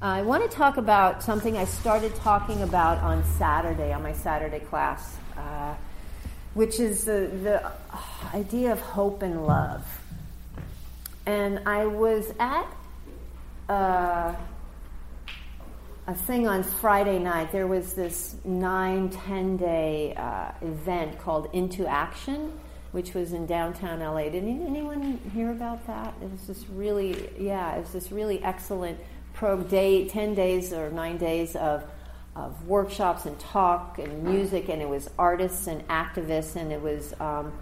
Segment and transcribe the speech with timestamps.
[0.00, 4.60] I want to talk about something I started talking about on Saturday, on my Saturday
[4.60, 5.74] class, uh,
[6.54, 7.72] which is the, the
[8.32, 9.84] idea of hope and love.
[11.26, 12.66] And I was at
[13.68, 14.36] uh,
[16.06, 17.50] a thing on Friday night.
[17.50, 22.52] There was this nine, ten day uh, event called Into Action,
[22.92, 24.28] which was in downtown LA.
[24.28, 26.14] Did anyone hear about that?
[26.22, 29.00] It was this really, yeah, it was this really excellent
[29.38, 31.84] pro day, 10 days or nine days of,
[32.34, 37.14] of workshops and talk and music, and it was artists and activists, and it was
[37.20, 37.52] um,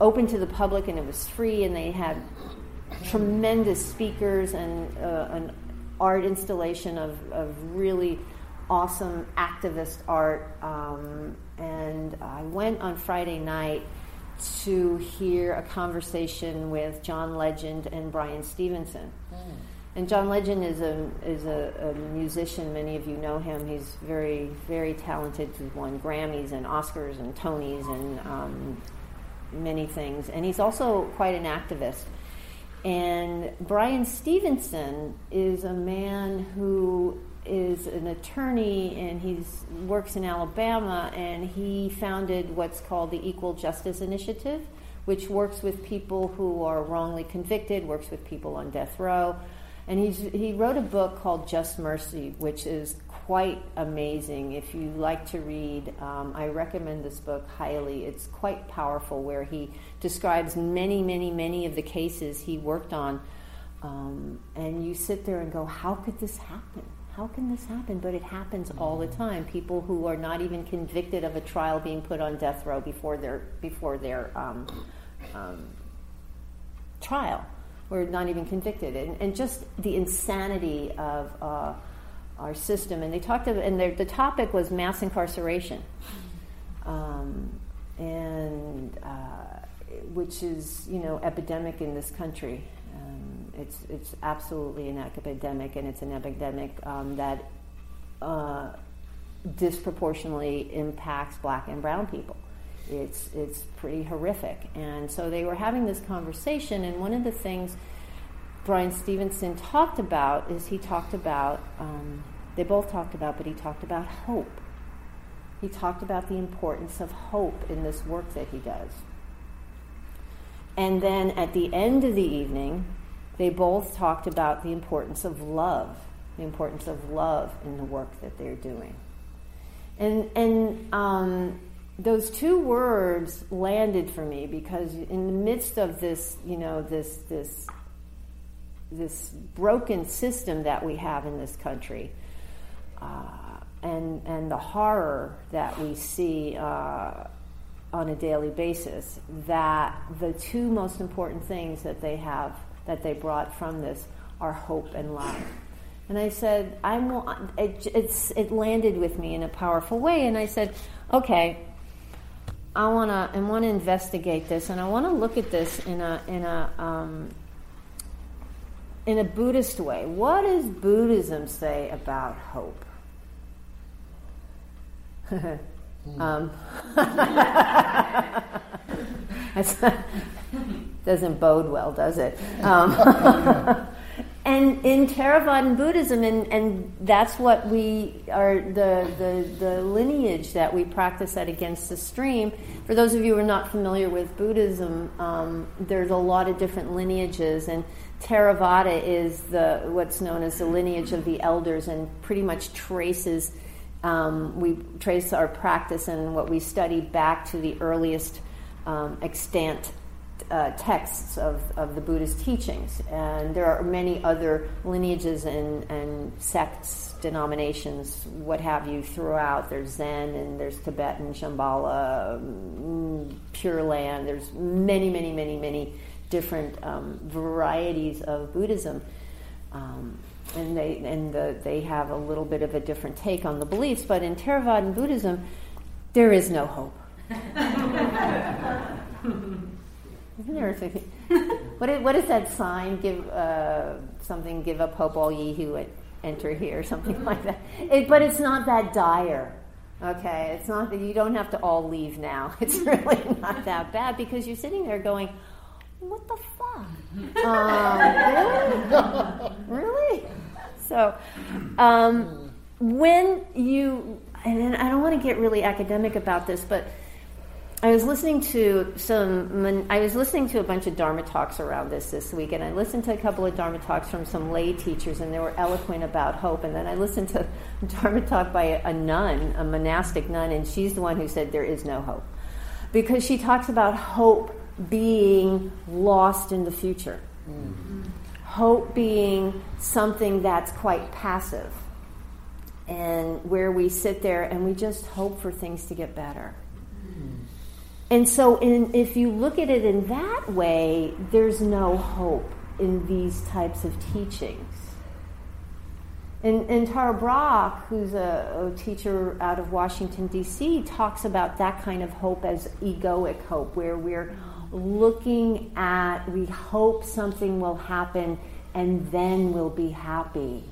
[0.00, 2.20] open to the public, and it was free, and they had
[3.06, 5.52] tremendous speakers and uh, an
[6.00, 8.18] art installation of, of really
[8.68, 10.56] awesome activist art.
[10.62, 13.82] Um, and I went on Friday night
[14.64, 19.12] to hear a conversation with John Legend and Bryan Stevenson.
[19.32, 19.54] Mm.
[19.96, 22.72] And John Legend is a is a, a, musician.
[22.72, 23.66] Many of you know him.
[23.66, 25.50] He's very very talented.
[25.58, 28.82] He's won Grammys and Oscars and Tonys and um,
[29.52, 30.28] many things.
[30.28, 32.04] And he's also quite an activist.
[32.84, 39.38] And Bryan Stevenson is a man who is an attorney and he
[39.86, 44.64] works in Alabama and he founded what's called the Equal Justice Initiative,
[45.04, 49.34] which works with people who are wrongly convicted, works with people on death row
[49.86, 54.52] and he's, he wrote a book called Just Mercy, which is quite amazing.
[54.52, 58.04] If you like to read, um, I recommend this book highly.
[58.04, 59.70] It's quite powerful, where he
[60.00, 63.20] describes many, many, many of the cases he worked on.
[63.82, 66.82] Um, and you sit there and go, How could this happen?
[67.16, 67.98] How can this happen?
[67.98, 69.44] But it happens all the time.
[69.44, 73.16] People who are not even convicted of a trial being put on death row before
[73.16, 74.66] their, before their um,
[75.34, 75.68] um
[77.00, 77.44] trial
[77.90, 81.74] were not even convicted, and, and just the insanity of uh,
[82.38, 83.02] our system.
[83.02, 85.82] And they talked about, and the topic was mass incarceration,
[86.86, 87.50] um,
[87.98, 89.58] and uh,
[90.14, 92.64] which is you know epidemic in this country.
[92.94, 97.44] Um, it's it's absolutely an epidemic, and it's an epidemic um, that
[98.22, 98.70] uh,
[99.56, 102.36] disproportionately impacts black and brown people
[102.90, 104.68] it's it's pretty horrific.
[104.74, 107.76] And so they were having this conversation, and one of the things
[108.64, 112.24] Bryan Stevenson talked about is he talked about um,
[112.56, 114.60] they both talked about, but he talked about hope.
[115.60, 118.90] He talked about the importance of hope in this work that he does.
[120.76, 122.86] And then at the end of the evening,
[123.36, 125.96] they both talked about the importance of love,
[126.36, 128.94] the importance of love in the work that they're doing.
[129.98, 131.60] And, and um,
[132.02, 137.18] those two words landed for me because in the midst of this, you know, this
[137.28, 137.66] this
[138.90, 142.10] this broken system that we have in this country,
[143.00, 147.24] uh, and and the horror that we see uh,
[147.92, 152.56] on a daily basis, that the two most important things that they have
[152.86, 154.06] that they brought from this
[154.40, 155.42] are hope and love.
[156.08, 157.10] And I said, I'm.
[157.58, 160.74] It, it's it landed with me in a powerful way, and I said,
[161.12, 161.66] okay
[162.74, 165.84] I want to I want to investigate this, and I want to look at this
[165.86, 167.30] in a in a um,
[169.06, 170.06] in a Buddhist way.
[170.06, 172.84] What does Buddhism say about hope?
[176.18, 176.50] um,
[181.04, 182.38] doesn't bode well, does it?
[182.62, 182.92] Um,
[184.44, 190.72] and in Theravadan Buddhism, and, and that's what we are the, the, the lineage that
[190.72, 192.52] we practice at Against the Stream.
[192.86, 196.56] For those of you who are not familiar with Buddhism, um, there's a lot of
[196.56, 197.84] different lineages, and
[198.20, 203.52] Theravada is the what's known as the lineage of the elders, and pretty much traces.
[204.02, 208.40] Um, we trace our practice and what we study back to the earliest
[208.86, 209.92] um, extant
[210.50, 213.00] uh, texts of, of the Buddhist teachings.
[213.10, 219.70] And there are many other lineages and, and sects, denominations, what have you, throughout.
[219.70, 224.26] There's Zen and there's Tibetan, Shambhala, mm, Pure Land.
[224.26, 225.94] There's many, many, many, many
[226.30, 229.02] different um, varieties of Buddhism.
[229.72, 230.18] Um,
[230.56, 233.66] and they and the, they have a little bit of a different take on the
[233.66, 235.46] beliefs, but in Theravadan Buddhism,
[236.12, 236.96] there is no hope.
[241.78, 243.00] what, what is that sign?
[243.00, 245.84] Give uh, something, give up hope, all ye who
[246.22, 247.58] enter here, something like that.
[247.78, 249.54] It, but it's not that dire.
[250.02, 252.54] Okay, it's not that you don't have to all leave now.
[252.60, 255.28] It's really not that bad because you're sitting there going,
[256.00, 257.44] "What the fuck?
[257.44, 257.98] Um,
[259.68, 259.82] really?
[259.82, 260.24] really?
[260.78, 261.14] so,
[261.76, 262.50] um,
[262.80, 266.86] when you, and I don't want to get really academic about this, but
[267.82, 269.86] I was listening to some.
[269.88, 272.72] I was listening to a bunch of Dharma talks around this this week, and I
[272.72, 276.04] listened to a couple of Dharma talks from some lay teachers, and they were eloquent
[276.04, 276.62] about hope.
[276.62, 280.52] And then I listened to a Dharma talk by a, a nun, a monastic nun,
[280.52, 282.22] and she's the one who said there is no hope,
[282.92, 284.54] because she talks about hope
[284.90, 287.18] being lost in the future,
[287.48, 288.02] mm-hmm.
[288.44, 291.72] hope being something that's quite passive,
[292.86, 296.54] and where we sit there and we just hope for things to get better.
[298.10, 303.06] And so, in, if you look at it in that way, there's no hope in
[303.06, 304.74] these types of teachings.
[306.42, 311.82] And, and Tara Brach, who's a, a teacher out of Washington, D.C., talks about that
[311.82, 314.34] kind of hope as egoic hope, where we're
[314.72, 318.38] looking at, we hope something will happen
[318.74, 320.64] and then we'll be happy.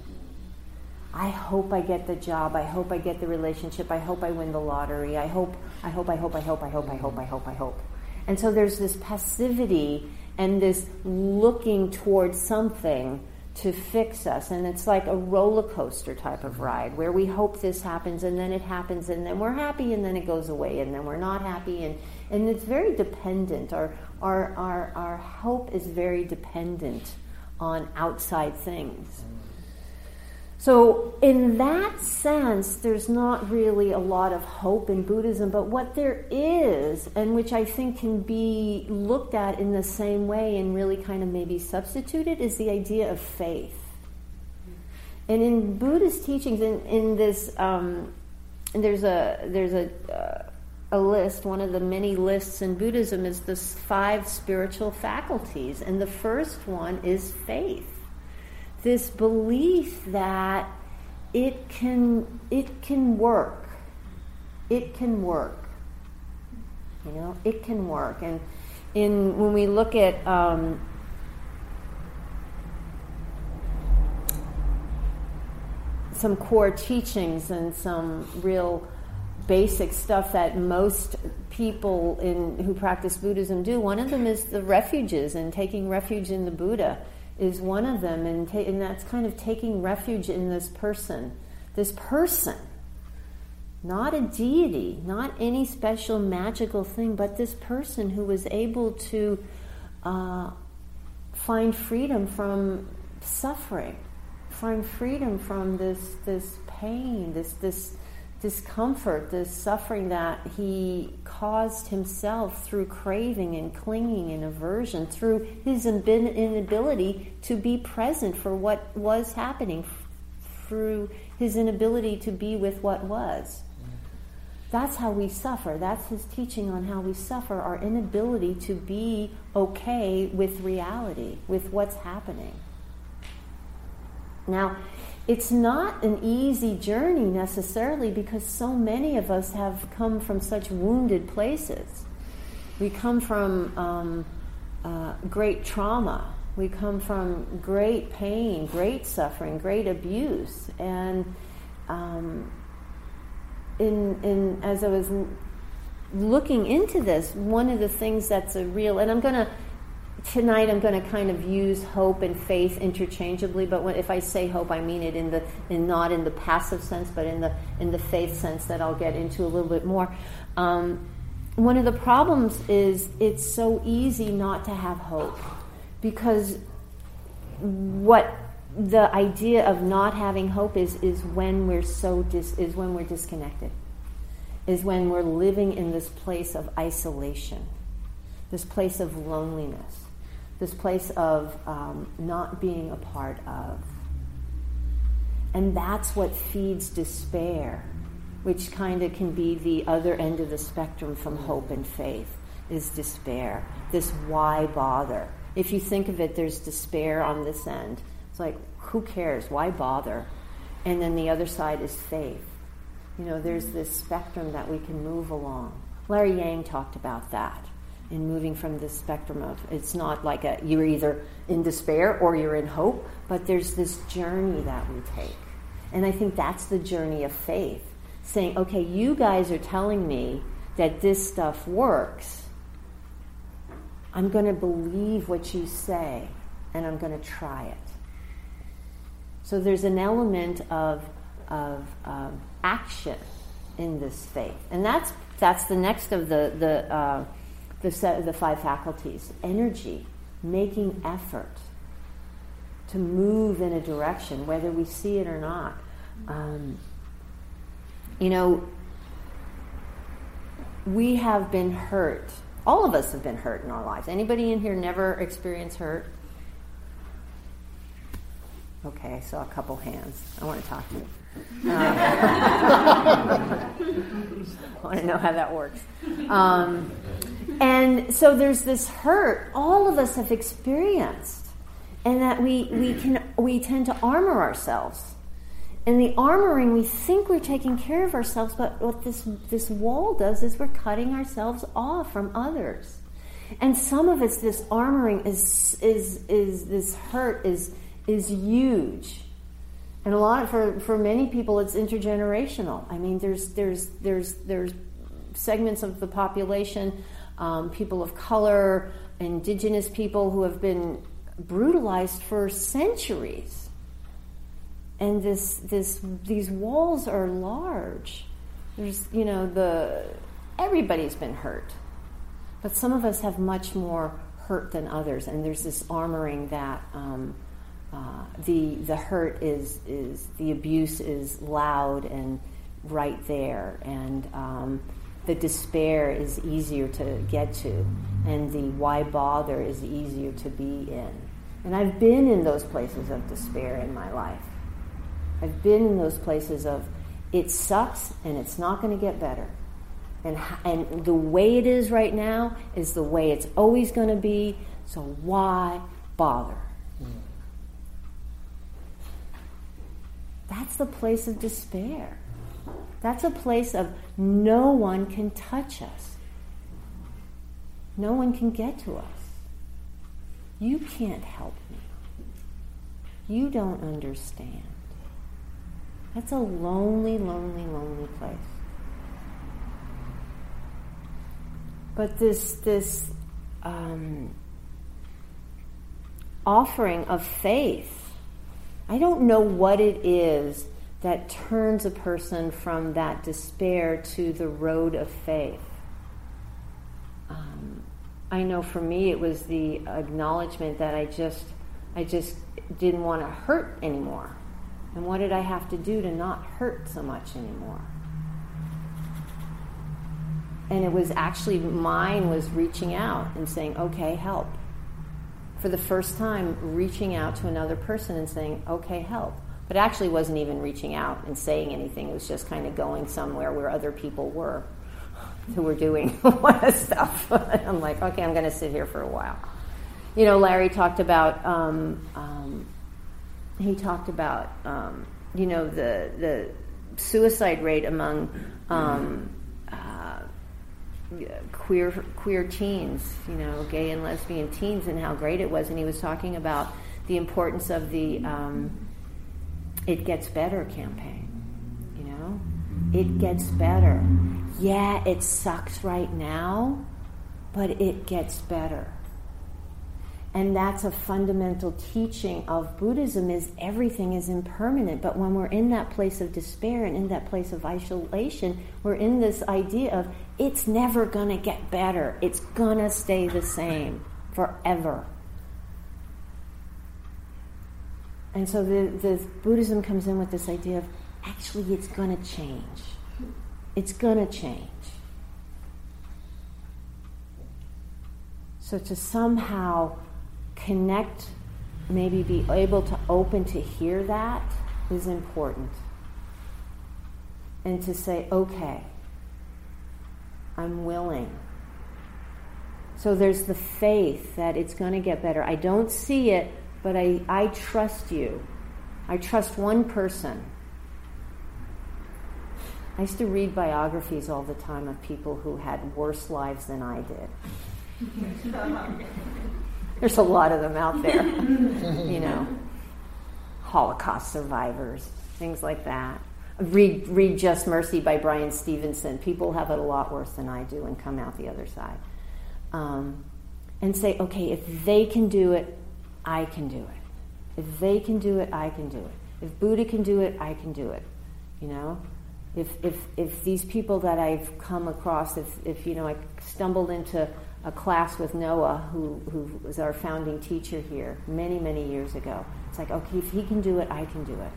[1.12, 2.54] I hope I get the job.
[2.54, 3.90] I hope I get the relationship.
[3.90, 5.16] I hope I win the lottery.
[5.16, 7.54] I hope, I hope, I hope, I hope, I hope, I hope, I hope, I
[7.54, 7.80] hope.
[8.26, 13.26] And so there's this passivity and this looking towards something
[13.56, 14.50] to fix us.
[14.50, 16.62] And it's like a roller coaster type of mm-hmm.
[16.62, 20.04] ride where we hope this happens and then it happens and then we're happy and
[20.04, 21.84] then it goes away and then we're not happy.
[21.84, 21.98] And,
[22.30, 23.72] and it's very dependent.
[23.72, 27.14] Our, our, our, our hope is very dependent
[27.58, 29.08] on outside things.
[29.08, 29.37] Mm-hmm.
[30.60, 35.94] So, in that sense, there's not really a lot of hope in Buddhism, but what
[35.94, 40.74] there is, and which I think can be looked at in the same way and
[40.74, 43.78] really kind of maybe substituted, is the idea of faith.
[45.28, 48.12] And in Buddhist teachings, in, in this, um,
[48.74, 50.50] there's a there's a uh,
[50.90, 51.44] a list.
[51.44, 56.66] One of the many lists in Buddhism is the five spiritual faculties, and the first
[56.66, 57.97] one is faith
[58.82, 60.68] this belief that
[61.32, 63.68] it can it can work.
[64.70, 65.68] It can work.
[67.04, 68.22] You know, it can work.
[68.22, 68.40] And
[68.94, 70.80] in when we look at um,
[76.12, 78.86] some core teachings and some real
[79.46, 81.16] basic stuff that most
[81.50, 83.80] people in who practice Buddhism do.
[83.80, 86.98] One of them is the refuges and taking refuge in the Buddha
[87.38, 91.32] is one of them, and, ta- and that's kind of taking refuge in this person.
[91.74, 92.56] This person,
[93.82, 99.38] not a deity, not any special magical thing, but this person who was able to
[100.02, 100.50] uh,
[101.32, 102.88] find freedom from
[103.20, 103.96] suffering,
[104.50, 107.96] find freedom from this this pain, this this
[108.40, 115.86] discomfort, this suffering that he caused himself through craving and clinging and aversion, through his
[115.86, 119.84] inability to be present for what was happening,
[120.66, 123.62] through his inability to be with what was.
[124.70, 125.78] That's how we suffer.
[125.78, 131.72] That's his teaching on how we suffer, our inability to be okay with reality, with
[131.72, 132.54] what's happening.
[134.46, 134.76] Now,
[135.28, 140.70] it's not an easy journey necessarily because so many of us have come from such
[140.70, 142.04] wounded places.
[142.80, 144.24] We come from um,
[144.82, 146.34] uh, great trauma.
[146.56, 150.70] We come from great pain, great suffering, great abuse.
[150.78, 151.34] And
[151.90, 152.50] um,
[153.78, 155.10] in, in, as I was
[156.14, 159.48] looking into this, one of the things that's a real, and I'm going to
[160.24, 164.18] tonight I'm going to kind of use hope and faith interchangeably, but when, if I
[164.18, 167.40] say hope, I mean it in the in not in the passive sense, but in
[167.40, 170.14] the in the faith sense that I'll get into a little bit more.
[170.56, 171.06] Um,
[171.56, 175.38] one of the problems is it's so easy not to have hope
[176.00, 176.58] because
[177.60, 178.32] what
[178.76, 183.02] the idea of not having hope is is when we're so dis, is when we're
[183.02, 183.70] disconnected
[184.66, 187.66] is when we're living in this place of isolation
[188.50, 190.07] this place of loneliness
[190.58, 193.82] this place of um, not being a part of.
[195.54, 197.84] And that's what feeds despair,
[198.42, 202.28] which kind of can be the other end of the spectrum from hope and faith,
[202.70, 203.64] is despair.
[203.92, 205.28] This why bother?
[205.54, 208.02] If you think of it, there's despair on this end.
[208.30, 209.50] It's like, who cares?
[209.50, 210.26] Why bother?
[210.84, 212.44] And then the other side is faith.
[213.18, 215.80] You know, there's this spectrum that we can move along.
[216.08, 217.67] Larry Yang talked about that
[218.10, 222.34] in moving from the spectrum of it's not like a, you're either in despair or
[222.34, 225.36] you're in hope, but there's this journey that we take.
[225.92, 227.82] And I think that's the journey of faith.
[228.22, 230.42] Saying, okay, you guys are telling me
[230.76, 232.44] that this stuff works.
[234.12, 236.28] I'm going to believe what you say
[236.74, 237.92] and I'm going to try it.
[239.42, 241.08] So there's an element of,
[241.48, 243.16] of um, action
[243.78, 244.58] in this faith.
[244.70, 247.24] And that's, that's the next of the, the, uh,
[247.82, 250.06] the, set, the five faculties energy,
[250.42, 251.56] making effort
[252.88, 255.74] to move in a direction, whether we see it or not.
[256.26, 256.78] Um,
[258.18, 258.66] you know,
[260.86, 262.30] we have been hurt.
[262.66, 264.08] All of us have been hurt in our lives.
[264.08, 266.06] Anybody in here never experienced hurt?
[268.84, 270.22] Okay, I saw a couple hands.
[270.40, 271.00] I want to talk to you.
[271.00, 271.08] Um,
[271.72, 273.70] I
[274.82, 275.80] want to know how that works.
[276.28, 276.90] Um,
[277.60, 281.46] and so there's this hurt all of us have experienced,
[282.04, 285.14] and that we, we can we tend to armor ourselves.
[285.86, 290.14] In the armoring, we think we're taking care of ourselves, but what this this wall
[290.14, 292.98] does is we're cutting ourselves off from others.
[293.60, 297.72] And some of it's this armoring is is is this hurt is
[298.06, 299.22] is huge.
[300.04, 302.84] And a lot for for many people it's intergenerational.
[302.90, 304.72] I mean there's there's there's there's
[305.34, 307.04] segments of the population
[307.38, 311.02] um, people of color, indigenous people who have been
[311.38, 313.68] brutalized for centuries.
[315.00, 318.24] And this, this, these walls are large.
[318.76, 320.04] There's, you know, the
[320.58, 321.72] everybody's been hurt,
[322.62, 324.12] but some of us have much more
[324.46, 327.34] hurt than others, and there's this armoring that um,
[327.92, 332.40] uh, the the hurt is is the abuse is loud and
[332.84, 334.80] right there, and um,
[335.28, 337.86] the despair is easier to get to,
[338.26, 341.12] and the why bother is easier to be in.
[341.64, 344.40] And I've been in those places of despair in my life.
[345.42, 346.88] I've been in those places of
[347.30, 349.46] it sucks and it's not going to get better.
[350.24, 354.16] And, and the way it is right now is the way it's always going to
[354.16, 354.56] be,
[354.86, 355.82] so why
[356.16, 356.56] bother?
[357.02, 357.20] Mm.
[360.48, 362.18] That's the place of despair.
[363.00, 366.16] That's a place of no one can touch us.
[367.96, 369.04] No one can get to us.
[370.60, 371.76] You can't help me.
[373.28, 374.62] You don't understand.
[376.14, 378.36] That's a lonely, lonely, lonely place.
[381.94, 383.10] But this, this
[383.62, 384.30] um,
[386.46, 388.12] offering of faith,
[388.88, 390.66] I don't know what it is
[391.00, 395.60] that turns a person from that despair to the road of faith.
[397.30, 397.84] Um,
[398.30, 401.44] I know for me it was the acknowledgement that I just
[401.94, 402.36] I just
[402.78, 404.36] didn't want to hurt anymore.
[404.94, 407.80] And what did I have to do to not hurt so much anymore?
[410.70, 414.48] And it was actually mine was reaching out and saying, okay, help.
[415.60, 420.08] For the first time, reaching out to another person and saying, okay, help but actually
[420.08, 422.08] wasn't even reaching out and saying anything.
[422.08, 424.64] It was just kind of going somewhere where other people were
[425.54, 427.30] who were doing a lot of stuff.
[427.32, 429.38] I'm like, okay, I'm going to sit here for a while.
[430.16, 432.66] You know, Larry talked about um, um,
[433.58, 436.50] he talked about um, you know the the
[436.96, 438.30] suicide rate among
[438.70, 439.30] um,
[439.70, 440.20] uh,
[441.52, 445.68] queer queer teens, you know, gay and lesbian teens, and how great it was.
[445.68, 446.72] And he was talking about
[447.06, 448.87] the importance of the um,
[449.88, 451.26] it gets better campaign.
[451.96, 452.40] You know?
[452.92, 454.04] It gets better.
[454.60, 456.84] Yeah, it sucks right now,
[457.54, 458.92] but it gets better.
[460.34, 465.00] And that's a fundamental teaching of Buddhism is everything is impermanent.
[465.00, 468.94] But when we're in that place of despair and in that place of isolation, we're
[468.94, 470.06] in this idea of
[470.38, 472.18] it's never to get better.
[472.20, 472.40] It's
[472.78, 474.04] to stay the same
[474.34, 475.06] forever.
[478.38, 480.84] And so the, the Buddhism comes in with this idea of
[481.24, 482.62] actually it's going to change.
[483.74, 484.62] It's going to change.
[488.60, 489.96] So to somehow
[490.54, 491.30] connect,
[491.90, 494.48] maybe be able to open to hear that
[494.88, 495.72] is important.
[497.64, 498.84] And to say, okay,
[500.56, 501.36] I'm willing.
[502.98, 505.42] So there's the faith that it's going to get better.
[505.42, 506.52] I don't see it,
[506.82, 508.42] but I, I trust you.
[509.08, 510.44] I trust one person.
[512.98, 516.82] I used to read biographies all the time of people who had worse lives than
[516.82, 517.28] I did.
[520.00, 521.22] There's a lot of them out there,
[522.06, 522.46] you know,
[523.62, 526.20] Holocaust survivors, things like that.
[526.58, 529.18] Read, read Just Mercy by Bryan Stevenson.
[529.18, 531.98] People have it a lot worse than I do and come out the other side.
[532.72, 533.24] Um,
[533.80, 535.77] and say, okay, if they can do it,
[536.24, 537.60] I can do it.
[537.60, 539.44] If they can do it, I can do it.
[539.44, 541.02] If Buddha can do it, I can do it.
[541.60, 542.00] You know?
[542.56, 546.90] If, if, if these people that I've come across, if, if you know, I stumbled
[546.90, 547.28] into
[547.64, 552.44] a class with Noah, who, who was our founding teacher here many, many years ago.
[552.68, 554.52] It's like, okay, if he can do it, I can do it.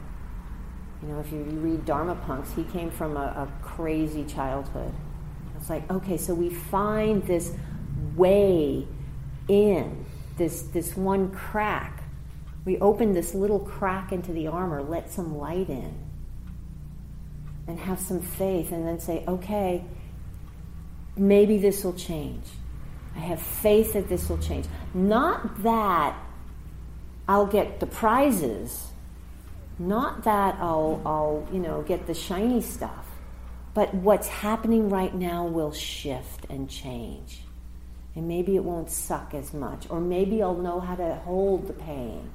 [1.01, 4.94] You know, if you read Dharma Punks, he came from a, a crazy childhood.
[5.58, 7.51] It's like, okay, so we find this
[8.15, 8.88] way
[9.48, 10.06] in,
[10.41, 12.03] this, this one crack.
[12.65, 15.93] We open this little crack into the armor, let some light in,
[17.67, 19.83] and have some faith, and then say, okay,
[21.15, 22.43] maybe this will change.
[23.15, 24.65] I have faith that this will change.
[24.95, 26.17] Not that
[27.27, 28.88] I'll get the prizes,
[29.77, 33.05] not that I'll, I'll you know, get the shiny stuff,
[33.75, 37.43] but what's happening right now will shift and change.
[38.15, 41.74] And maybe it won't suck as much, or maybe I'll know how to hold the
[41.74, 42.30] pain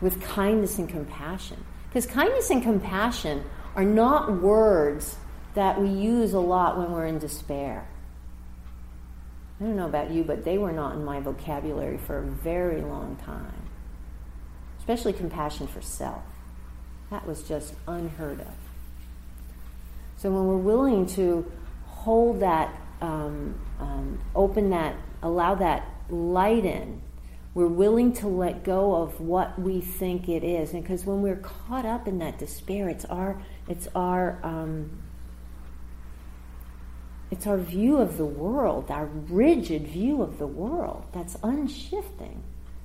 [0.00, 1.64] with kindness and compassion.
[1.88, 3.44] Because kindness and compassion
[3.74, 5.16] are not words
[5.54, 7.88] that we use a lot when we're in despair.
[9.60, 12.80] I don't know about you, but they were not in my vocabulary for a very
[12.80, 13.68] long time.
[14.78, 16.22] Especially compassion for self.
[17.10, 18.54] That was just unheard of.
[20.16, 21.50] So when we're willing to
[21.86, 27.00] hold that, um, um, open that, allow that light in,
[27.52, 30.72] we're willing to let go of what we think it is.
[30.72, 34.90] And because when we're caught up in that despair, it's our, it's our, um,
[37.30, 42.42] it's our view of the world, our rigid view of the world that's unshifting.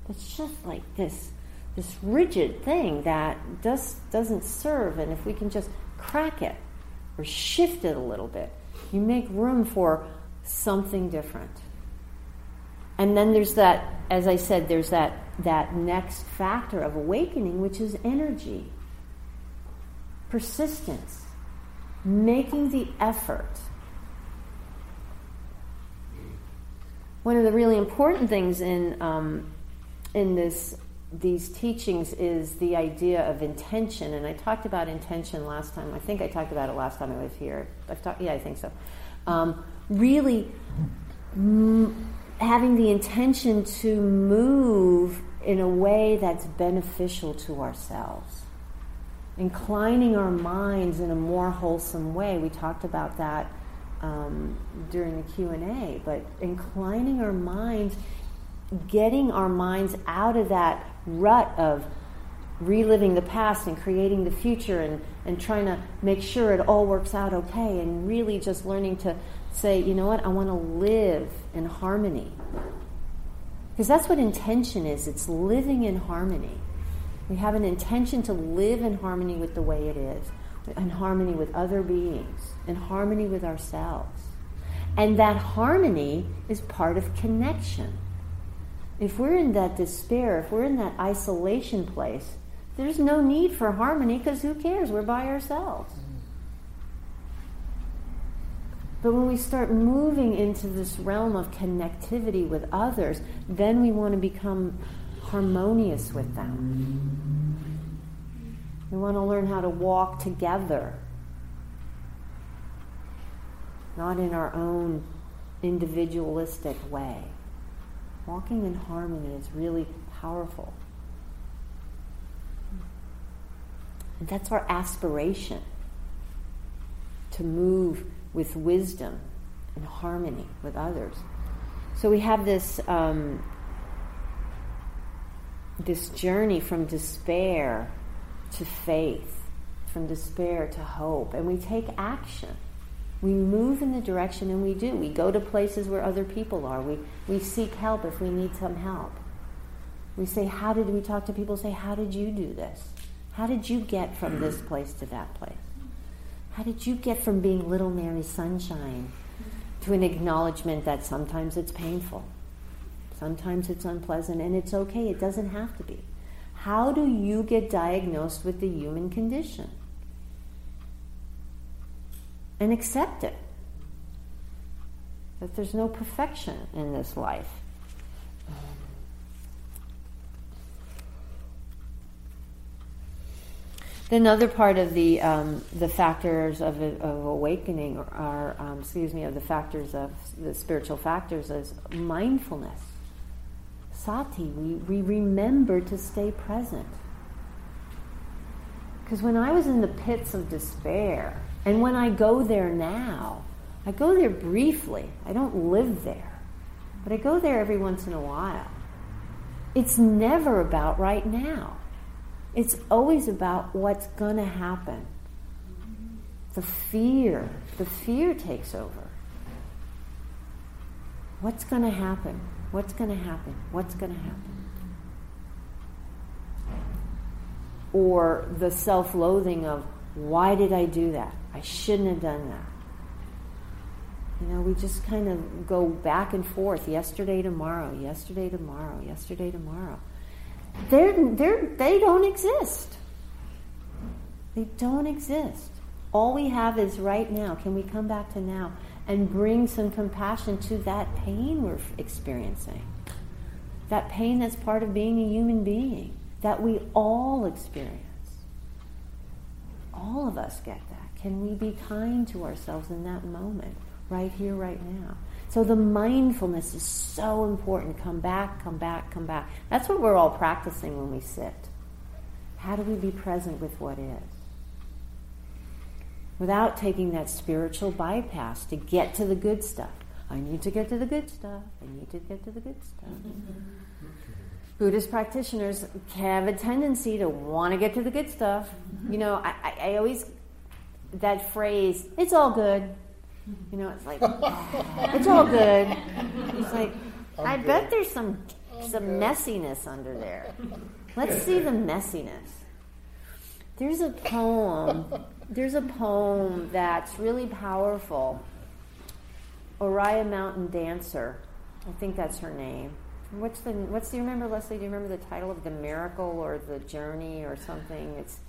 [0.07, 1.31] That's just like this,
[1.75, 4.99] this rigid thing that just doesn't serve.
[4.99, 6.55] And if we can just crack it
[7.17, 8.51] or shift it a little bit,
[8.91, 10.07] you make room for
[10.43, 11.51] something different.
[12.97, 17.81] And then there's that, as I said, there's that, that next factor of awakening, which
[17.81, 18.71] is energy,
[20.29, 21.23] persistence,
[22.05, 23.59] making the effort.
[27.23, 29.51] One of the really important things in um,
[30.13, 30.77] in this
[31.11, 35.93] these teachings is the idea of intention, and I talked about intention last time.
[35.93, 37.67] I think I talked about it last time I was here.
[37.89, 38.71] I've talked, yeah, I think so.
[39.27, 40.51] Um, really,
[41.35, 48.41] m- having the intention to move in a way that's beneficial to ourselves,
[49.37, 52.37] inclining our minds in a more wholesome way.
[52.37, 53.51] We talked about that
[54.01, 54.57] um,
[54.91, 57.95] during the q&a but inclining our minds
[58.87, 61.85] getting our minds out of that rut of
[62.59, 66.85] reliving the past and creating the future and, and trying to make sure it all
[66.85, 69.15] works out okay and really just learning to
[69.51, 72.31] say you know what i want to live in harmony
[73.71, 76.57] because that's what intention is it's living in harmony
[77.27, 80.31] we have an intention to live in harmony with the way it is
[80.77, 84.23] in harmony with other beings, in harmony with ourselves.
[84.97, 87.97] And that harmony is part of connection.
[88.99, 92.35] If we're in that despair, if we're in that isolation place,
[92.77, 94.89] there's no need for harmony because who cares?
[94.89, 95.93] We're by ourselves.
[99.01, 104.13] But when we start moving into this realm of connectivity with others, then we want
[104.13, 104.79] to become
[105.21, 107.55] harmonious with them.
[108.89, 110.93] We want to learn how to walk together,
[113.97, 115.03] not in our own
[115.61, 117.23] individualistic way.
[118.25, 119.85] Walking in harmony is really
[120.21, 120.73] powerful.
[124.19, 125.61] And that's our aspiration
[127.31, 129.19] to move with wisdom
[129.75, 131.15] and harmony with others.
[131.97, 133.43] So we have this um,
[135.79, 137.91] this journey from despair
[138.53, 139.43] to faith,
[139.87, 142.55] from despair to hope, and we take action.
[143.21, 144.91] We move in the direction, and we do.
[144.95, 146.81] We go to places where other people are.
[146.81, 149.13] We, we seek help if we need some help.
[150.17, 151.57] We say, How did we talk to people?
[151.57, 152.89] Say, How did you do this?
[153.33, 155.53] How did you get from this place to that place?
[156.53, 159.11] How did you get from being little Mary Sunshine
[159.81, 162.23] to an acknowledgement that sometimes it's painful,
[163.19, 165.99] sometimes it's unpleasant, and it's okay, it doesn't have to be.
[166.53, 169.69] How do you get diagnosed with the human condition?
[172.59, 173.35] And accept it.
[175.39, 177.49] That there's no perfection in this life.
[184.09, 189.23] Then another part of the um, the factors of, of awakening are, um, excuse me,
[189.23, 192.79] of the factors of the spiritual factors is mindfulness
[194.05, 196.87] sati, we, we remember to stay present.
[199.03, 203.43] Because when I was in the pits of despair, and when I go there now,
[203.85, 205.09] I go there briefly.
[205.25, 206.39] I don't live there,
[207.03, 208.67] but I go there every once in a while.
[209.73, 211.77] It's never about right now.
[212.55, 215.05] It's always about what's going to happen.
[216.53, 219.09] The fear, the fear takes over.
[221.41, 222.39] What's going to happen?
[222.71, 223.55] What's going to happen?
[223.71, 224.69] What's going to happen?
[227.91, 231.35] Or the self loathing of, why did I do that?
[231.53, 232.65] I shouldn't have done that.
[234.41, 239.51] You know, we just kind of go back and forth yesterday, tomorrow, yesterday, tomorrow, yesterday,
[239.51, 239.99] tomorrow.
[240.89, 242.95] They're, they're, they don't exist.
[244.55, 245.71] They don't exist.
[246.11, 247.55] All we have is right now.
[247.55, 248.73] Can we come back to now
[249.07, 252.81] and bring some compassion to that pain we're experiencing?
[253.89, 258.04] That pain that's part of being a human being, that we all experience.
[259.95, 261.21] All of us get that.
[261.21, 263.75] Can we be kind to ourselves in that moment?
[264.09, 265.17] right here, right now.
[265.49, 267.97] So the mindfulness is so important.
[268.01, 269.49] Come back, come back, come back.
[269.69, 271.53] That's what we're all practicing when we sit.
[272.57, 274.21] How do we be present with what is?
[276.39, 279.91] Without taking that spiritual bypass to get to the good stuff.
[280.29, 281.61] I need to get to the good stuff.
[281.81, 283.09] I need to get to the good stuff.
[283.09, 283.84] Mm-hmm.
[284.77, 285.85] Buddhist practitioners
[286.15, 288.69] have a tendency to want to get to the good stuff.
[288.69, 289.13] Mm-hmm.
[289.13, 290.25] You know, I, I, I always,
[291.13, 292.93] that phrase, it's all good,
[293.71, 294.19] you know, it's like
[295.15, 295.95] it's all good.
[296.57, 296.93] It's like
[297.37, 297.65] I'm I good.
[297.67, 298.39] bet there's some
[298.75, 299.21] I'm some good.
[299.21, 300.53] messiness under there.
[301.15, 302.49] Let's see the messiness.
[303.77, 305.05] There's a poem.
[305.49, 308.43] There's a poem that's really powerful.
[309.79, 311.37] Oriah Mountain Dancer.
[311.87, 312.91] I think that's her name.
[313.39, 314.77] What's the what's do you remember, Leslie?
[314.77, 318.15] Do you remember the title of the miracle or the journey or something?
[318.19, 318.39] It's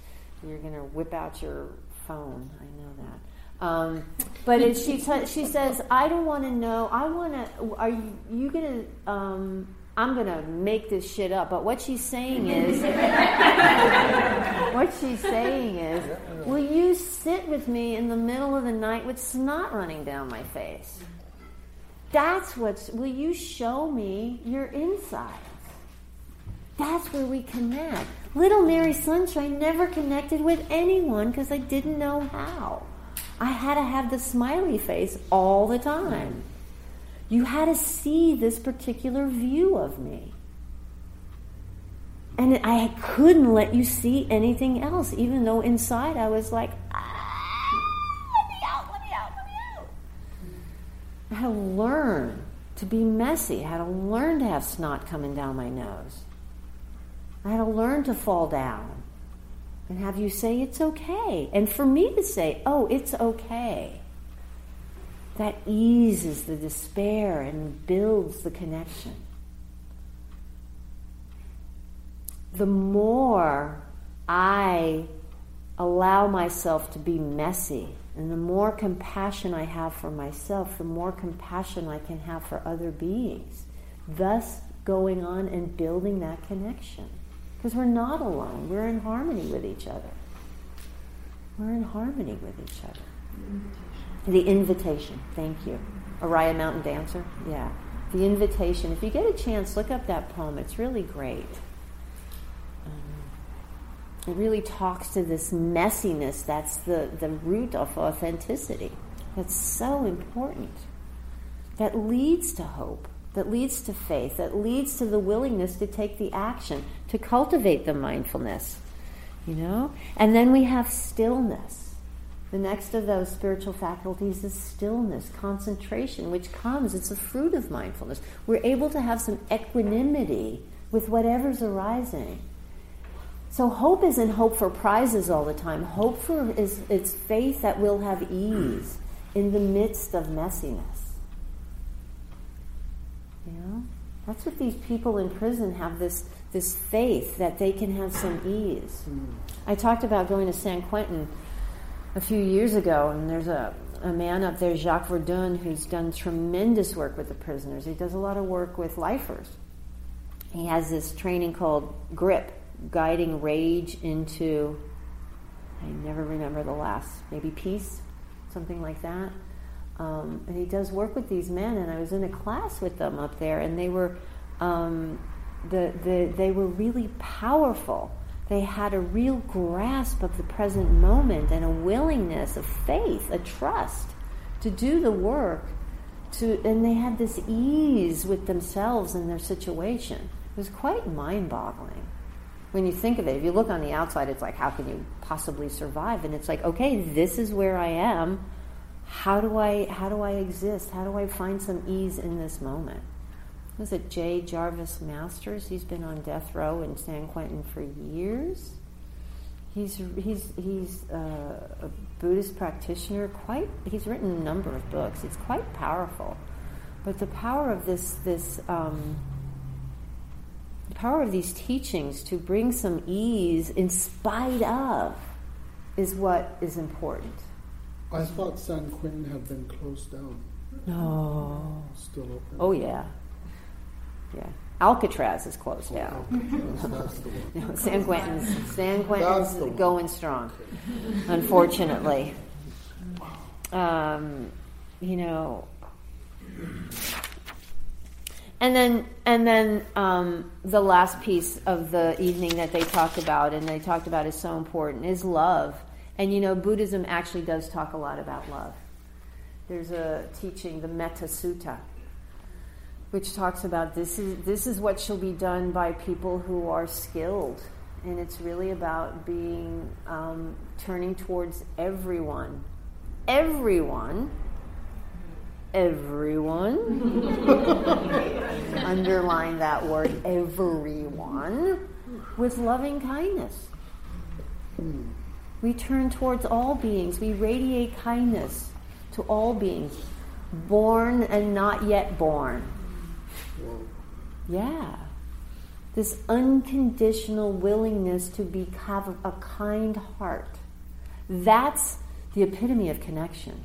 [0.47, 1.69] you're gonna whip out your
[2.07, 2.51] phone.
[2.61, 3.21] I know that.
[3.59, 4.05] Um,
[4.45, 6.89] but it, she t- she says, I don't want to know.
[6.93, 7.75] I want to.
[7.77, 8.85] Are you, you gonna?
[9.07, 11.49] Um, I'm gonna make this shit up.
[11.49, 12.83] But what she's saying is,
[14.75, 19.07] what she's saying is, will you sit with me in the middle of the night
[19.07, 20.99] with snot running down my face?
[22.13, 22.89] That's what's.
[22.91, 25.35] Will you show me your insides?
[26.79, 28.07] That's where we connect.
[28.35, 32.85] Little Mary Sunshine never connected with anyone because I didn't know how.
[33.41, 36.43] I had to have the smiley face all the time.
[37.29, 40.33] You had to see this particular view of me.
[42.39, 47.71] And I couldn't let you see anything else, even though inside I was like, ah,
[48.35, 49.89] let me out, let me out, let me out.
[51.31, 52.45] I had to learn
[52.77, 53.65] to be messy.
[53.65, 56.21] I had to learn to have snot coming down my nose.
[57.45, 59.03] I had to learn to fall down
[59.89, 61.49] and have you say it's okay.
[61.53, 64.01] And for me to say, oh, it's okay,
[65.37, 69.15] that eases the despair and builds the connection.
[72.55, 73.83] The more
[74.29, 75.05] I
[75.79, 81.13] allow myself to be messy, and the more compassion I have for myself, the more
[81.13, 83.65] compassion I can have for other beings,
[84.09, 87.11] thus going on and building that connection.
[87.57, 88.69] Because we're not alone.
[88.71, 90.11] We're in harmony with each other.
[91.59, 93.01] We're in harmony with each other.
[94.27, 95.21] The invitation.
[95.35, 95.79] Thank you.
[96.23, 97.25] Oriah Mountain Dancer?
[97.49, 97.71] Yeah.
[98.13, 98.93] The invitation.
[98.93, 100.59] If you get a chance, look up that poem.
[100.59, 101.49] It's really great.
[104.27, 108.93] Really talks to this messiness that's the, the root of authenticity.
[109.37, 110.75] That's so important.
[111.77, 116.17] That leads to hope that leads to faith, that leads to the willingness to take
[116.17, 118.79] the action, to cultivate the mindfulness,
[119.47, 119.93] you know?
[120.17, 121.95] And then we have stillness.
[122.51, 127.71] The next of those spiritual faculties is stillness, concentration, which comes, it's a fruit of
[127.71, 128.23] mindfulness.
[128.47, 132.41] We're able to have some equanimity with whatever's arising.
[133.51, 135.83] So hope isn't hope for prizes all the time.
[135.83, 138.99] Hope for is it's faith that will have ease
[139.35, 141.07] in the midst of messiness.
[143.47, 143.85] Know?
[144.27, 148.41] That's what these people in prison have this, this faith that they can have some
[148.45, 149.05] ease.
[149.67, 151.29] I talked about going to San Quentin
[152.17, 156.11] a few years ago, and there's a, a man up there, Jacques Verduin, who's done
[156.11, 157.85] tremendous work with the prisoners.
[157.85, 159.49] He does a lot of work with lifers.
[160.53, 162.51] He has this training called GRIP,
[162.91, 164.79] Guiding Rage into,
[165.83, 168.01] I never remember the last, maybe peace,
[168.53, 169.33] something like that.
[169.99, 172.99] Um, and he does work with these men, and I was in a class with
[172.99, 174.17] them up there, and they were,
[174.61, 175.19] um,
[175.71, 178.11] the, the, they were really powerful
[178.49, 183.39] They had a real grasp of the present moment and a willingness, a faith, a
[183.39, 184.11] trust
[184.61, 185.65] to do the work.
[186.39, 190.29] To, and they had this ease with themselves and their situation.
[190.53, 192.07] It was quite mind boggling
[192.73, 194.89] when you think of it, if you look on the outside, it's like, how can
[194.89, 196.25] you possibly survive?
[196.25, 198.45] And it's like, okay, this is where I am.
[199.07, 200.91] How do I how do I exist?
[200.91, 203.01] How do I find some ease in this moment?
[203.79, 205.69] Was it Jay Jarvis Masters?
[205.69, 208.71] He's been on death row in San Quentin for years.
[209.75, 213.29] He's he's he's uh, a Buddhist practitioner.
[213.29, 215.23] Quite he's written a number of books.
[215.23, 216.37] It's quite powerful.
[217.05, 219.17] But the power of this this um,
[220.97, 225.17] power of these teachings to bring some ease in spite of
[225.97, 227.35] is what is important.
[228.13, 230.41] I thought San Quentin had been closed down.
[230.87, 231.85] No.
[231.95, 232.57] Still open.
[232.59, 233.05] Oh yeah.
[234.35, 234.47] Yeah.
[234.81, 236.27] Alcatraz is closed down.
[237.55, 240.53] no, San Quentin's San Quentin's going strong.
[241.29, 242.35] Unfortunately.
[243.73, 244.53] Um,
[245.01, 245.67] you know,
[248.61, 253.53] and then, and then um, the last piece of the evening that they talked about,
[253.53, 255.75] and they talked about is so important, is love.
[256.17, 258.75] And you know, Buddhism actually does talk a lot about love.
[259.69, 261.79] There's a teaching, the Metta Sutta,
[263.11, 266.87] which talks about this is this is what shall be done by people who are
[266.87, 267.61] skilled,
[268.05, 272.65] and it's really about being um, turning towards everyone,
[273.29, 274.31] everyone
[275.75, 276.77] everyone.
[278.85, 281.89] Underline that word, everyone,
[282.37, 283.69] with loving kindness.
[285.63, 287.19] We turn towards all beings.
[287.19, 288.71] We radiate kindness
[289.13, 289.93] to all beings,
[290.53, 292.63] born and not yet born.
[294.49, 294.97] Yeah.
[295.95, 300.59] This unconditional willingness to be, have a kind heart.
[301.29, 301.97] That's
[302.35, 303.65] the epitome of connection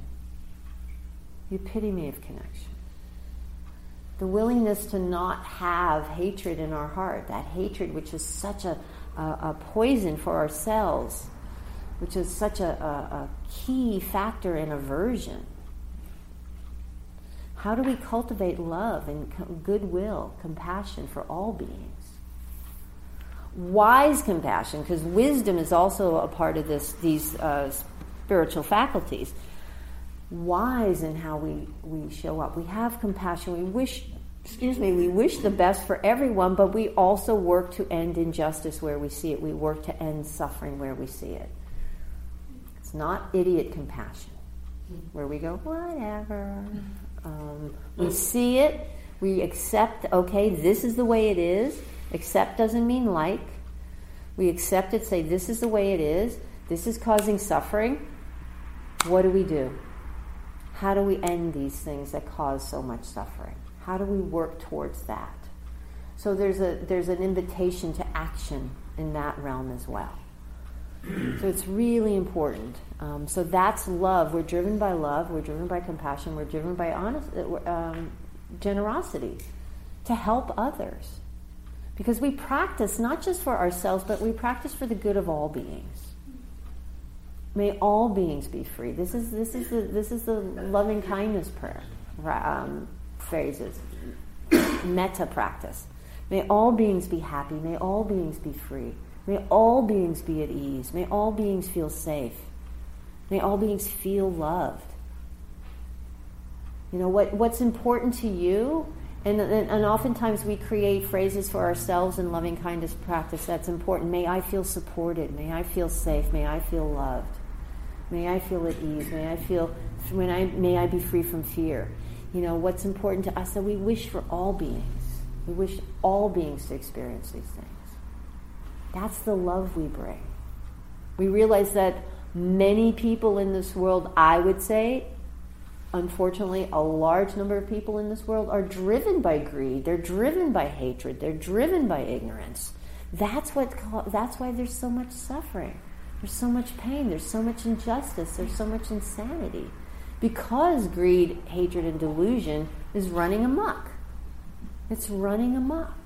[1.51, 2.69] the epitome of connection.
[4.19, 8.77] The willingness to not have hatred in our heart, that hatred which is such a,
[9.17, 11.25] a, a poison for ourselves,
[11.99, 15.45] which is such a, a key factor in aversion.
[17.55, 21.71] How do we cultivate love and goodwill, compassion for all beings?
[23.55, 27.71] Wise compassion, because wisdom is also a part of this, these uh,
[28.25, 29.33] spiritual faculties
[30.31, 32.57] wise in how we, we show up.
[32.57, 33.53] We have compassion.
[33.53, 34.05] We wish,
[34.43, 38.81] excuse me, we wish the best for everyone, but we also work to end injustice
[38.81, 39.41] where we see it.
[39.41, 41.49] We work to end suffering where we see it.
[42.77, 44.31] It's not idiot compassion,
[45.11, 46.65] where we go, whatever.
[47.23, 48.89] Um, we see it,
[49.19, 51.79] we accept, okay, this is the way it is.
[52.13, 53.39] Accept doesn't mean like.
[54.37, 56.37] We accept it, say, this is the way it is.
[56.69, 58.07] This is causing suffering.
[59.07, 59.77] What do we do?
[60.81, 63.53] How do we end these things that cause so much suffering?
[63.81, 65.37] How do we work towards that?
[66.17, 70.17] So there's a there's an invitation to action in that realm as well.
[71.39, 72.77] So it's really important.
[72.99, 74.33] Um, so that's love.
[74.33, 75.29] We're driven by love.
[75.29, 76.35] We're driven by compassion.
[76.35, 78.11] We're driven by honest uh, um,
[78.59, 79.37] generosity
[80.05, 81.19] to help others,
[81.95, 85.47] because we practice not just for ourselves, but we practice for the good of all
[85.47, 86.10] beings.
[87.53, 88.91] May all beings be free.
[88.93, 91.83] This is this is the this is the loving kindness prayer
[92.25, 92.87] um,
[93.17, 93.77] phrases.
[94.83, 95.85] Metta practice.
[96.29, 97.55] May all beings be happy.
[97.55, 98.93] May all beings be free.
[99.27, 100.93] May all beings be at ease.
[100.93, 102.33] May all beings feel safe.
[103.29, 104.85] May all beings feel loved.
[106.93, 111.59] You know what what's important to you and, and, and, oftentimes we create phrases for
[111.59, 114.09] ourselves in loving kindness practice that's important.
[114.09, 115.35] May I feel supported.
[115.35, 116.33] May I feel safe.
[116.33, 117.37] May I feel loved.
[118.11, 119.09] May I feel at ease.
[119.09, 119.73] May I feel
[120.11, 121.89] when I may I be free from fear.
[122.33, 125.21] You know what's important to us that we wish for all beings.
[125.47, 127.67] We wish all beings to experience these things.
[128.93, 130.21] That's the love we bring.
[131.17, 131.95] We realize that
[132.33, 135.05] many people in this world, I would say,
[135.93, 139.85] unfortunately, a large number of people in this world are driven by greed.
[139.85, 141.19] They're driven by hatred.
[141.19, 142.73] They're driven by ignorance.
[143.13, 143.73] That's what.
[144.11, 145.79] That's why there's so much suffering.
[146.21, 149.69] There's so much pain, there's so much injustice, there's so much insanity.
[150.19, 153.89] Because greed, hatred, and delusion is running amok.
[154.89, 155.97] It's running amok.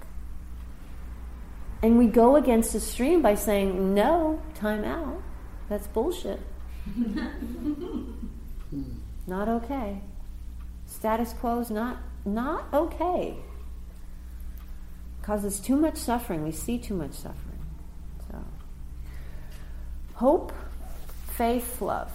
[1.82, 5.22] And we go against the stream by saying, no, time out.
[5.68, 6.40] That's bullshit.
[9.28, 10.02] not okay.
[10.88, 13.36] Status quo is not, not okay.
[15.22, 16.44] Causes too much suffering.
[16.44, 17.45] We see too much suffering.
[20.16, 20.54] Hope,
[21.36, 22.10] faith, love.